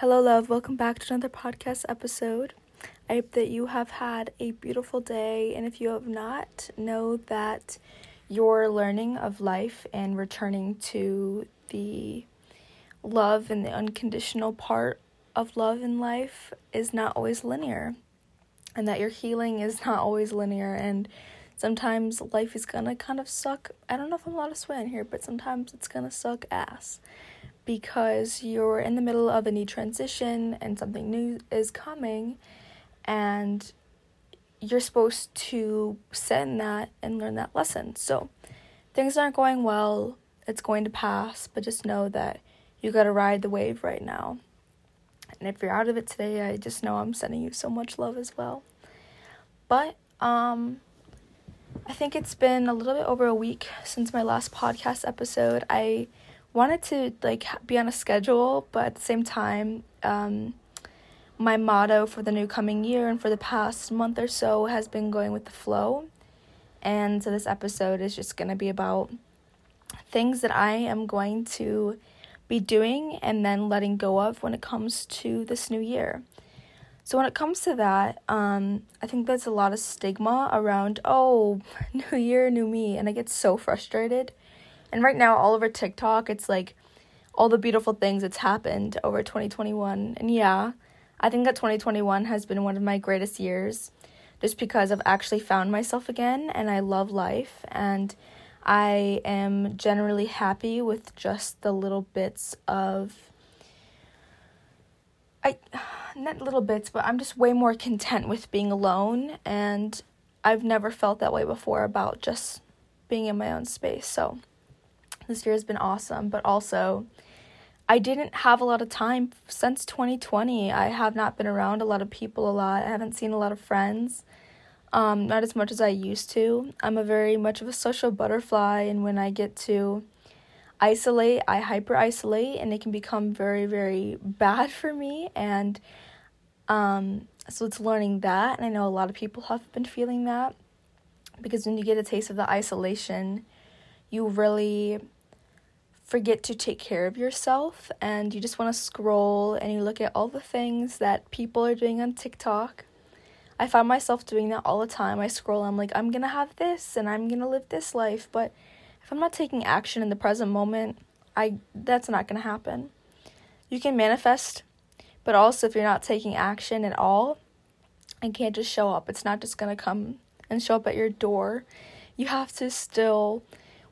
[0.00, 0.50] Hello, love.
[0.50, 2.52] Welcome back to another podcast episode.
[3.08, 7.16] I hope that you have had a beautiful day, and if you have not, know
[7.16, 7.78] that
[8.28, 12.26] your learning of life and returning to the
[13.02, 15.00] love and the unconditional part
[15.34, 17.94] of love in life is not always linear,
[18.74, 21.08] and that your healing is not always linear, and
[21.56, 23.70] sometimes life is gonna kind of suck.
[23.88, 26.44] I don't know if I'm allowed to swear in here, but sometimes it's gonna suck
[26.50, 27.00] ass
[27.66, 32.38] because you're in the middle of a new transition and something new is coming
[33.04, 33.72] and
[34.60, 37.94] you're supposed to sit in that and learn that lesson.
[37.96, 38.30] So
[38.94, 40.16] things aren't going well,
[40.46, 42.40] it's going to pass, but just know that
[42.80, 44.38] you got to ride the wave right now.
[45.38, 47.98] And if you're out of it today, I just know I'm sending you so much
[47.98, 48.62] love as well.
[49.68, 50.80] But um
[51.86, 55.64] I think it's been a little bit over a week since my last podcast episode.
[55.68, 56.08] I
[56.56, 60.54] wanted to like be on a schedule, but at the same time, um,
[61.38, 64.88] my motto for the new coming year and for the past month or so has
[64.88, 66.06] been going with the flow.
[66.80, 69.10] And so this episode is just going to be about
[70.10, 71.98] things that I am going to
[72.48, 76.22] be doing and then letting go of when it comes to this new year.
[77.04, 81.00] So when it comes to that, um, I think there's a lot of stigma around,
[81.04, 81.60] oh,
[81.92, 84.32] new year, new me, and I get so frustrated
[84.92, 86.74] and right now, all over TikTok, it's like
[87.34, 90.14] all the beautiful things that's happened over 2021.
[90.16, 90.72] And yeah,
[91.20, 93.90] I think that 2021 has been one of my greatest years
[94.40, 98.14] just because I've actually found myself again and I love life and
[98.64, 103.30] I am generally happy with just the little bits of
[105.44, 105.58] I
[106.16, 110.02] not little bits, but I'm just way more content with being alone and
[110.42, 112.62] I've never felt that way before about just
[113.08, 114.06] being in my own space.
[114.06, 114.38] So,
[115.26, 117.06] this year has been awesome, but also
[117.88, 120.72] I didn't have a lot of time since 2020.
[120.72, 122.82] I have not been around a lot of people a lot.
[122.82, 124.24] I haven't seen a lot of friends.
[124.92, 126.72] Um, not as much as I used to.
[126.82, 130.04] I'm a very much of a social butterfly, and when I get to
[130.80, 135.28] isolate, I hyper isolate, and it can become very, very bad for me.
[135.34, 135.80] And
[136.68, 140.24] um, so it's learning that, and I know a lot of people have been feeling
[140.24, 140.54] that
[141.40, 143.44] because when you get a taste of the isolation,
[144.10, 145.00] you really
[146.06, 150.00] forget to take care of yourself and you just want to scroll and you look
[150.00, 152.84] at all the things that people are doing on TikTok.
[153.58, 155.18] I find myself doing that all the time.
[155.18, 158.54] I scroll, I'm like, I'm gonna have this and I'm gonna live this life, but
[159.02, 160.98] if I'm not taking action in the present moment,
[161.36, 162.90] I that's not gonna happen.
[163.68, 164.62] You can manifest,
[165.24, 167.38] but also if you're not taking action at all,
[168.22, 169.08] and can't just show up.
[169.08, 170.16] It's not just gonna come
[170.48, 171.64] and show up at your door.
[172.16, 173.42] You have to still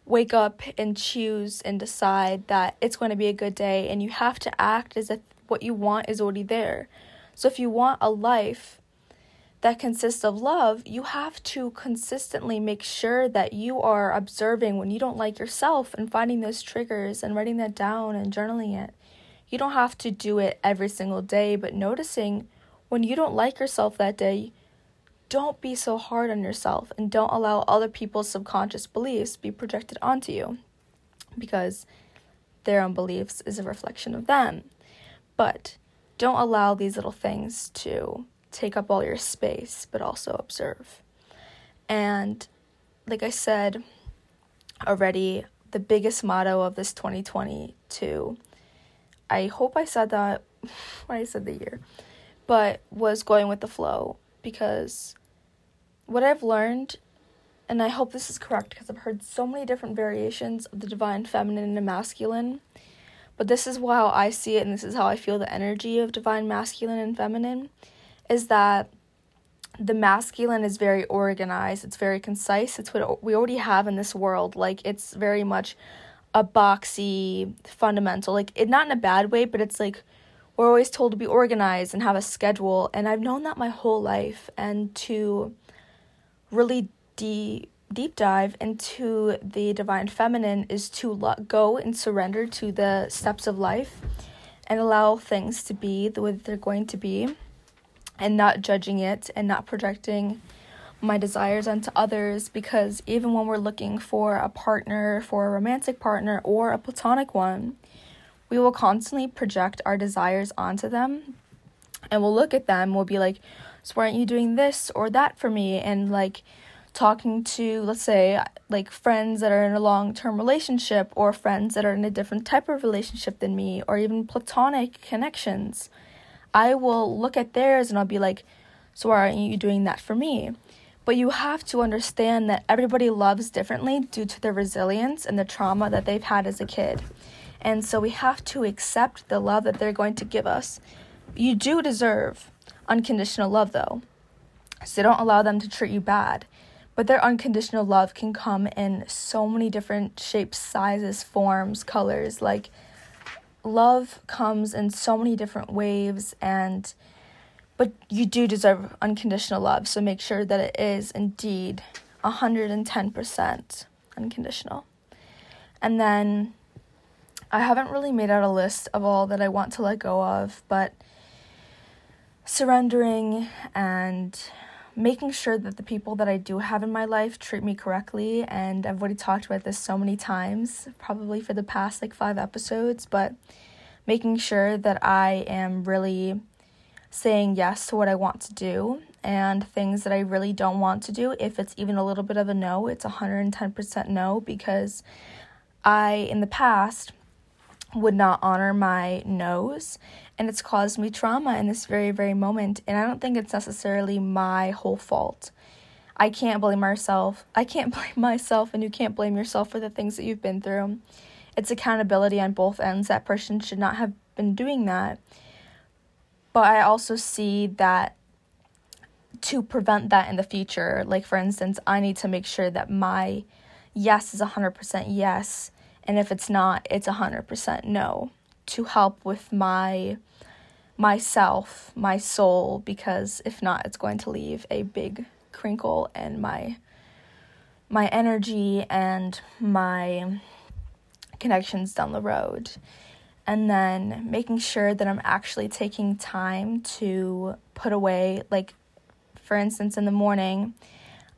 [0.07, 4.03] wake up and choose and decide that it's going to be a good day and
[4.03, 6.89] you have to act as if what you want is already there.
[7.35, 8.81] So if you want a life
[9.63, 14.91] that consists of love, you have to consistently make sure that you are observing when
[14.91, 18.95] you don't like yourself and finding those triggers and writing that down and journaling it.
[19.49, 22.47] You don't have to do it every single day, but noticing
[22.89, 24.53] when you don't like yourself that day,
[25.29, 29.99] don't be so hard on yourself and don't allow other people's subconscious beliefs be projected
[30.01, 30.59] onto you
[31.39, 31.87] because
[32.65, 34.65] their own beliefs is a reflection of them.
[35.37, 35.77] But
[36.19, 41.03] don't allow these little things to take up all your space, but also observe.
[41.89, 42.47] And
[43.07, 43.83] like I said
[44.87, 48.39] already, the biggest motto of this 2022,
[49.29, 50.43] I hope I said that
[51.07, 51.81] when I said the year,
[52.47, 55.17] but was going with the flow because
[56.07, 56.97] what I've learned,
[57.69, 60.87] and I hope this is correct because I've heard so many different variations of the
[60.87, 62.61] divine feminine and masculine,
[63.37, 65.99] but this is how I see it, and this is how I feel the energy
[65.99, 67.71] of divine masculine and feminine
[68.31, 68.91] is that
[69.79, 74.15] the masculine is very organized, it's very concise, it's what we already have in this
[74.15, 74.55] world.
[74.55, 75.77] Like, it's very much
[76.33, 80.05] a boxy fundamental, like, it not in a bad way, but it's like
[80.57, 83.69] we're always told to be organized and have a schedule, and I've known that my
[83.69, 85.55] whole life, and to
[86.51, 92.73] really deep deep dive into the divine feminine is to let go and surrender to
[92.73, 94.01] the steps of life
[94.67, 97.37] and allow things to be the way that they're going to be
[98.19, 100.41] and not judging it and not projecting
[101.01, 106.01] my desires onto others because even when we're looking for a partner, for a romantic
[106.01, 107.77] partner or a platonic one,
[108.55, 111.35] we will constantly project our desires onto them
[112.09, 113.41] and we'll look at them, we'll be like,
[113.83, 115.81] so why aren't you doing this or that for me?
[115.81, 116.43] And like
[116.93, 121.75] talking to, let's say, like friends that are in a long term relationship or friends
[121.75, 125.91] that are in a different type of relationship than me, or even platonic connections.
[126.55, 128.45] I will look at theirs and I'll be like,
[128.95, 130.53] so why aren't you doing that for me?
[131.05, 135.45] But you have to understand that everybody loves differently due to their resilience and the
[135.45, 137.03] trauma that they've had as a kid.
[137.65, 140.81] And so we have to accept the love that they're going to give us.
[141.35, 142.51] You do deserve
[142.87, 144.03] unconditional love, though.
[144.85, 146.45] So don't allow them to treat you bad.
[146.95, 152.41] But their unconditional love can come in so many different shapes, sizes, forms, colors.
[152.43, 152.69] Like,
[153.65, 156.93] love comes in so many different waves, and
[157.77, 159.89] but you do deserve unconditional love.
[159.89, 161.83] So make sure that it is indeed
[162.23, 164.85] 110% unconditional.
[165.83, 166.55] And then
[167.55, 170.21] I haven't really made out a list of all that I want to let go
[170.25, 170.93] of, but
[172.45, 173.47] surrendering
[173.77, 174.37] and
[174.97, 178.43] making sure that the people that I do have in my life treat me correctly.
[178.43, 182.39] And I've already talked about this so many times, probably for the past like five
[182.39, 183.35] episodes, but
[184.05, 186.41] making sure that I am really
[187.09, 191.05] saying yes to what I want to do and things that I really don't want
[191.05, 191.37] to do.
[191.39, 195.05] If it's even a little bit of a no, it's 110% no because
[195.85, 197.13] I, in the past,
[197.95, 199.99] would not honor my nose
[200.39, 203.53] and it's caused me trauma in this very very moment and i don't think it's
[203.53, 205.51] necessarily my whole fault.
[206.17, 209.91] I can't blame myself i can't blame myself and you can't blame yourself for the
[209.91, 210.99] things that you've been through.
[211.57, 213.07] It's accountability on both ends.
[213.07, 215.21] That person should not have been doing that.
[216.53, 218.17] But i also see that
[219.41, 222.89] to prevent that in the future like for instance i need to make sure that
[222.89, 223.45] my
[223.93, 225.71] yes is 100% yes
[226.05, 228.31] and if it's not it's 100% no
[228.67, 230.17] to help with my
[230.97, 236.77] myself my soul because if not it's going to leave a big crinkle in my
[237.89, 240.41] my energy and my
[241.39, 242.71] connections down the road.
[243.47, 248.75] And then making sure that I'm actually taking time to put away like
[249.37, 250.73] for instance in the morning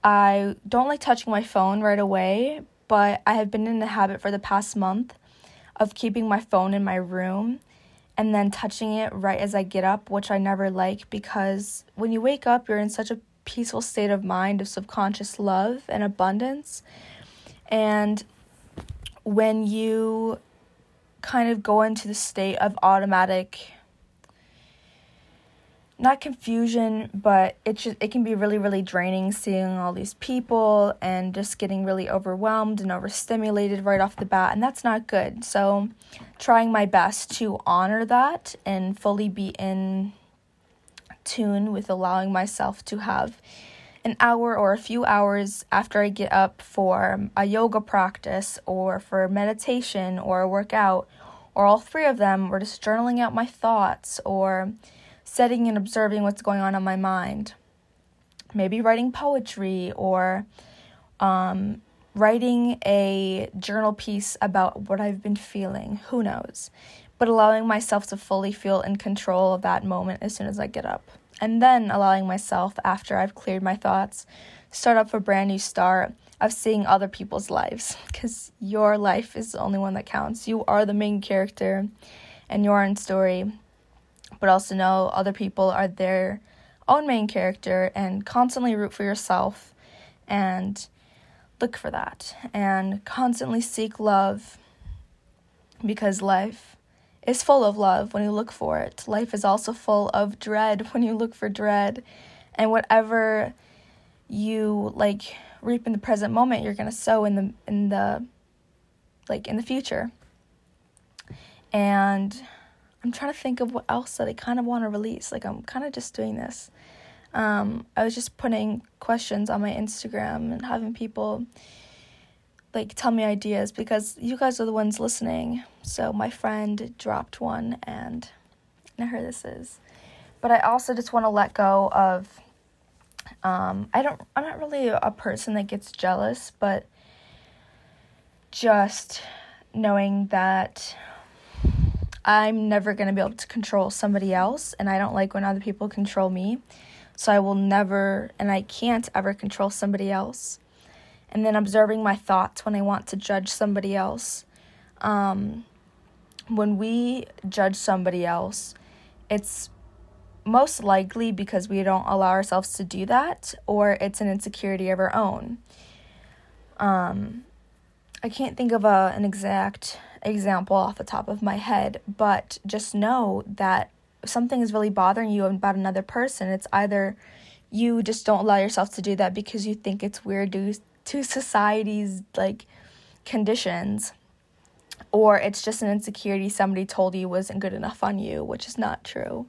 [0.05, 4.21] I don't like touching my phone right away but I have been in the habit
[4.21, 5.15] for the past month
[5.77, 7.61] of keeping my phone in my room
[8.17, 12.12] and then touching it right as I get up, which I never like because when
[12.12, 16.03] you wake up, you're in such a peaceful state of mind of subconscious love and
[16.03, 16.83] abundance.
[17.69, 18.25] And
[19.25, 20.38] when you
[21.21, 23.73] kind of go into the state of automatic
[25.99, 30.95] not confusion, but it just it can be really really draining seeing all these people
[31.01, 35.45] and just getting really overwhelmed and overstimulated right off the bat, and that's not good.
[35.45, 35.89] So,
[36.39, 40.13] trying my best to honor that and fully be in
[41.25, 43.41] tune with allowing myself to have
[44.05, 49.01] an hour or a few hours after I get up for a yoga practice or
[49.01, 51.09] for meditation or a workout
[51.57, 54.73] or all three of them or just journaling out my thoughts or
[55.26, 57.52] setting and observing what's going on in my mind.
[58.55, 60.46] Maybe writing poetry or
[61.20, 61.82] um,
[62.14, 66.00] writing a journal piece about what I've been feeling.
[66.08, 66.70] Who knows?
[67.19, 70.69] But allowing myself to fully feel in control of that moment as soon as I
[70.69, 71.02] get up.
[71.40, 74.26] And then allowing myself, after I've cleared my thoughts,
[74.70, 77.96] start up a brand new start of seeing other people's lives.
[78.06, 80.46] Because your life is the only one that counts.
[80.46, 81.88] You are the main character
[82.49, 83.52] in your own story
[84.41, 86.40] but also know other people are their
[86.88, 89.75] own main character and constantly root for yourself
[90.28, 90.88] and
[91.61, 94.59] look for that and constantly seek love
[95.85, 96.76] because life
[97.26, 99.05] is full of love when you look for it.
[99.07, 102.02] Life is also full of dread when you look for dread.
[102.55, 103.52] And whatever
[104.28, 108.25] you like reap in the present moment, you're going to sow in the in the
[109.28, 110.11] like in the future.
[111.73, 112.40] And
[113.07, 115.31] I'm trying to think of what else that I kind of want to release.
[115.31, 116.73] Like I'm kind of just doing this.
[117.33, 121.47] Um, I was just putting questions on my Instagram and having people
[122.75, 125.63] like tell me ideas because you guys are the ones listening.
[125.83, 128.29] So my friend dropped one and
[128.99, 129.79] now here this is.
[130.41, 132.41] But I also just want to let go of
[133.45, 136.87] um, I don't I'm not really a person that gets jealous, but
[138.51, 139.23] just
[139.73, 140.97] knowing that
[142.26, 145.45] I'm never going to be able to control somebody else, and I don't like when
[145.45, 146.59] other people control me.
[147.16, 150.59] So I will never, and I can't ever control somebody else.
[151.30, 154.45] And then observing my thoughts when I want to judge somebody else.
[155.00, 155.64] Um,
[156.49, 158.75] when we judge somebody else,
[159.30, 159.71] it's
[160.45, 164.99] most likely because we don't allow ourselves to do that, or it's an insecurity of
[164.99, 165.59] our own.
[166.78, 167.45] Um,
[168.23, 172.59] I can't think of a, an exact example off the top of my head, but
[172.66, 173.90] just know that
[174.25, 177.16] something is really bothering you about another person, it's either
[177.71, 181.23] you just don't allow yourself to do that because you think it's weird due to
[181.23, 182.66] society's like
[183.25, 184.12] conditions
[185.12, 188.78] or it's just an insecurity somebody told you wasn't good enough on you, which is
[188.78, 189.47] not true.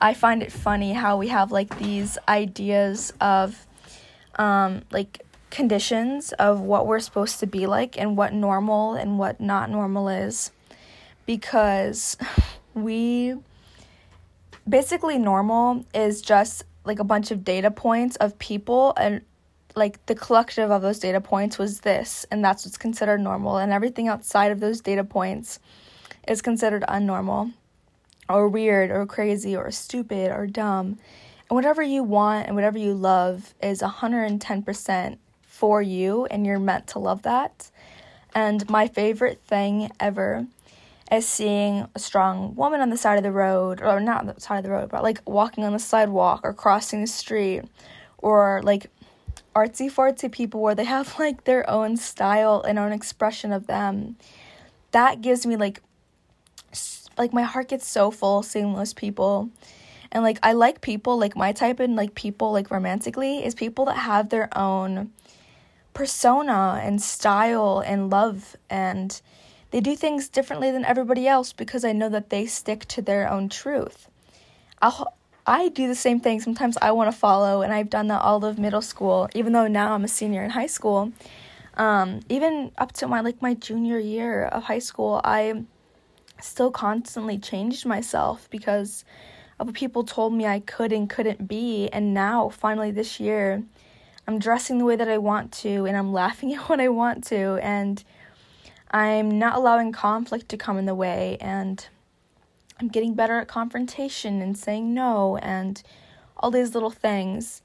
[0.00, 3.66] I find it funny how we have like these ideas of
[4.36, 9.40] um, like conditions of what we're supposed to be like and what normal and what
[9.40, 10.50] not normal is
[11.26, 12.16] because
[12.74, 13.34] we
[14.68, 19.22] basically normal is just like a bunch of data points of people and
[19.74, 23.72] like the collective of those data points was this and that's what's considered normal and
[23.72, 25.60] everything outside of those data points
[26.26, 27.52] is considered unnormal
[28.28, 30.98] or weird or crazy or stupid or dumb.
[31.48, 35.18] And whatever you want and whatever you love is 110%
[35.58, 37.70] for you, and you're meant to love that.
[38.32, 40.46] And my favorite thing ever
[41.10, 44.40] is seeing a strong woman on the side of the road, or not on the
[44.40, 47.62] side of the road, but like walking on the sidewalk or crossing the street,
[48.18, 48.86] or like
[49.56, 54.16] artsy fartsy people where they have like their own style and own expression of them.
[54.92, 55.82] That gives me like
[57.16, 59.50] like my heart gets so full seeing those people
[60.12, 63.86] and like i like people like my type and like people like romantically is people
[63.86, 65.10] that have their own
[65.98, 69.20] persona and style and love and
[69.72, 73.28] they do things differently than everybody else because i know that they stick to their
[73.28, 74.08] own truth.
[74.80, 75.12] I'll,
[75.44, 76.40] i do the same thing.
[76.40, 79.66] Sometimes i want to follow and i've done that all of middle school even though
[79.66, 81.12] now i'm a senior in high school.
[81.74, 85.64] Um, even up to my like my junior year of high school i
[86.40, 89.04] still constantly changed myself because
[89.58, 91.88] of what people told me I could and couldn't be.
[91.92, 93.64] And now, finally, this year,
[94.28, 97.24] I'm dressing the way that I want to and I'm laughing at what I want
[97.28, 97.58] to.
[97.62, 98.04] And
[98.90, 101.38] I'm not allowing conflict to come in the way.
[101.40, 101.84] And
[102.78, 105.82] I'm getting better at confrontation and saying no and
[106.36, 107.62] all these little things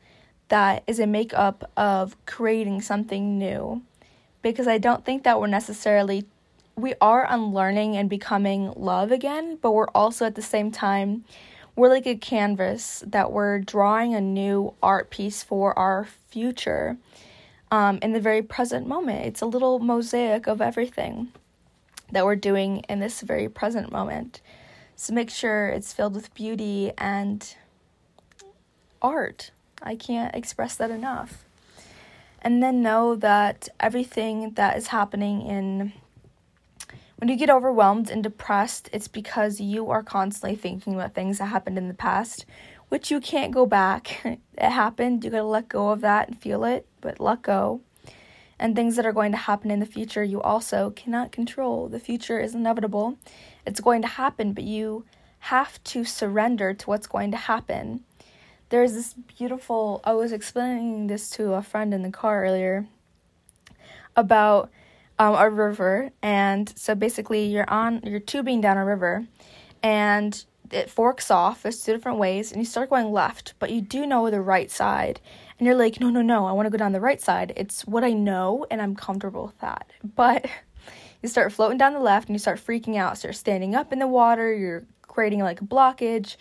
[0.47, 3.83] that is a makeup of creating something new.
[4.41, 6.25] Because I don't think that we're necessarily
[6.75, 11.23] we are unlearning and becoming love again, but we're also at the same time
[11.75, 16.97] we're like a canvas that we're drawing a new art piece for our future
[17.71, 19.25] um, in the very present moment.
[19.25, 21.29] It's a little mosaic of everything
[22.11, 24.41] that we're doing in this very present moment.
[24.95, 27.55] So make sure it's filled with beauty and
[29.01, 29.49] art.
[29.81, 31.43] I can't express that enough.
[32.41, 35.93] And then know that everything that is happening in
[37.23, 41.45] when you get overwhelmed and depressed, it's because you are constantly thinking about things that
[41.45, 42.45] happened in the past,
[42.89, 44.19] which you can't go back.
[44.25, 47.79] it happened, you gotta let go of that and feel it, but let go.
[48.59, 51.87] And things that are going to happen in the future, you also cannot control.
[51.87, 53.17] The future is inevitable,
[53.65, 55.05] it's going to happen, but you
[55.39, 58.03] have to surrender to what's going to happen.
[58.67, 62.85] There's this beautiful, I was explaining this to a friend in the car earlier
[64.13, 64.71] about
[65.19, 69.25] um, a river, and so basically you're on you're tubing down a river,
[69.81, 71.63] and it forks off.
[71.63, 74.71] There's two different ways, and you start going left, but you do know the right
[74.71, 75.21] side,
[75.59, 77.53] and you're like, no, no, no, I want to go down the right side.
[77.55, 79.91] It's what I know, and I'm comfortable with that.
[80.15, 80.47] But
[81.21, 83.17] you start floating down the left, and you start freaking out.
[83.17, 84.53] So you're standing up in the water.
[84.53, 86.35] You're creating like a blockage.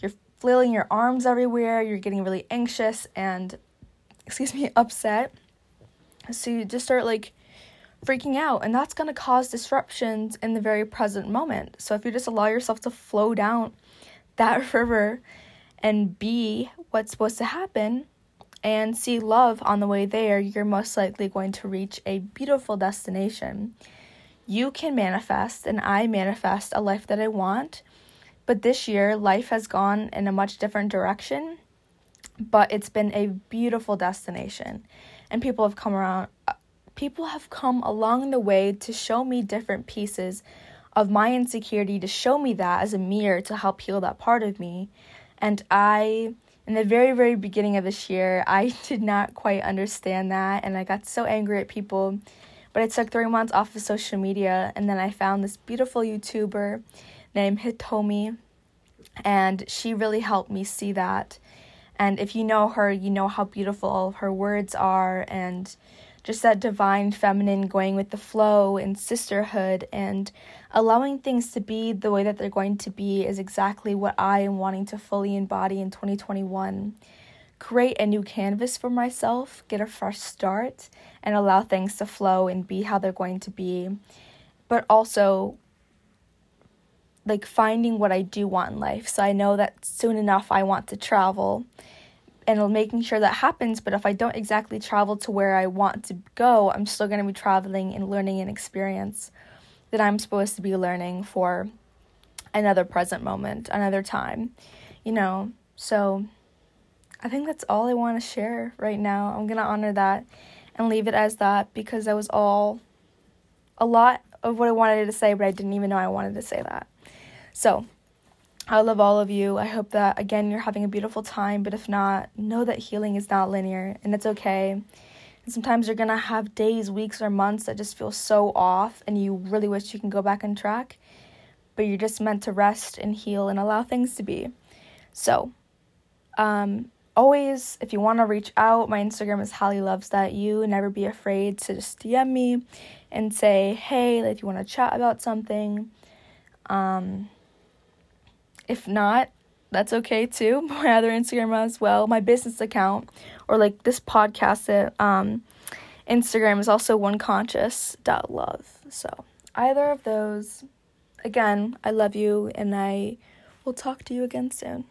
[0.00, 1.82] You're flailing your arms everywhere.
[1.82, 3.56] You're getting really anxious and,
[4.26, 5.32] excuse me, upset.
[6.30, 7.32] So you just start like
[8.04, 11.76] freaking out, and that's going to cause disruptions in the very present moment.
[11.78, 13.72] So if you just allow yourself to flow down
[14.36, 15.20] that river
[15.80, 18.06] and be what's supposed to happen
[18.62, 22.76] and see love on the way there, you're most likely going to reach a beautiful
[22.76, 23.74] destination.
[24.46, 27.82] You can manifest, and I manifest a life that I want.
[28.46, 31.58] But this year, life has gone in a much different direction,
[32.40, 34.86] but it's been a beautiful destination.
[35.30, 36.28] And people have come around,
[36.98, 40.42] people have come along the way to show me different pieces
[40.94, 44.42] of my insecurity, to show me that as a mirror to help heal that part
[44.42, 44.88] of me.
[45.38, 46.34] And I,
[46.66, 50.64] in the very, very beginning of this year, I did not quite understand that.
[50.64, 52.18] And I got so angry at people.
[52.72, 54.72] But I took three months off of social media.
[54.74, 56.82] And then I found this beautiful YouTuber
[57.32, 58.38] named Hitomi.
[59.24, 61.38] And she really helped me see that.
[61.96, 65.76] And if you know her, you know how beautiful her words are and
[66.22, 70.30] just that divine feminine going with the flow and sisterhood and
[70.70, 74.40] allowing things to be the way that they're going to be is exactly what I
[74.40, 76.94] am wanting to fully embody in 2021.
[77.58, 80.88] Create a new canvas for myself, get a fresh start,
[81.22, 83.88] and allow things to flow and be how they're going to be.
[84.68, 85.56] But also,
[87.24, 89.08] like finding what I do want in life.
[89.08, 91.66] So I know that soon enough I want to travel
[92.48, 93.78] and making sure that happens.
[93.78, 97.20] But if I don't exactly travel to where I want to go, I'm still going
[97.20, 99.30] to be traveling and learning an experience
[99.90, 101.68] that I'm supposed to be learning for
[102.54, 104.52] another present moment, another time,
[105.04, 105.52] you know.
[105.76, 106.24] So
[107.22, 109.34] I think that's all I want to share right now.
[109.36, 110.24] I'm going to honor that
[110.74, 112.80] and leave it as that because that was all
[113.76, 116.34] a lot of what I wanted to say, but I didn't even know I wanted
[116.34, 116.86] to say that.
[117.52, 117.84] So,
[118.70, 119.56] I love all of you.
[119.56, 123.16] I hope that, again, you're having a beautiful time, but if not, know that healing
[123.16, 124.72] is not linear and it's okay.
[124.72, 129.22] And sometimes you're gonna have days, weeks, or months that just feel so off and
[129.22, 130.98] you really wish you can go back on track,
[131.76, 134.50] but you're just meant to rest and heal and allow things to be.
[135.14, 135.50] So,
[136.36, 140.66] um, always, if you want to reach out, my Instagram is Holly Loves That You.
[140.66, 142.66] Never be afraid to just DM me
[143.10, 145.90] and say, hey, like, if you want to chat about something.
[146.66, 147.30] Um,
[148.68, 149.30] if not,
[149.70, 150.60] that's okay too.
[150.68, 153.08] My other Instagram as well, my business account,
[153.48, 155.42] or like this podcast um,
[156.08, 158.78] Instagram is also one conscious dot love.
[158.88, 160.64] So either of those.
[161.24, 163.16] Again, I love you, and I
[163.64, 164.84] will talk to you again soon.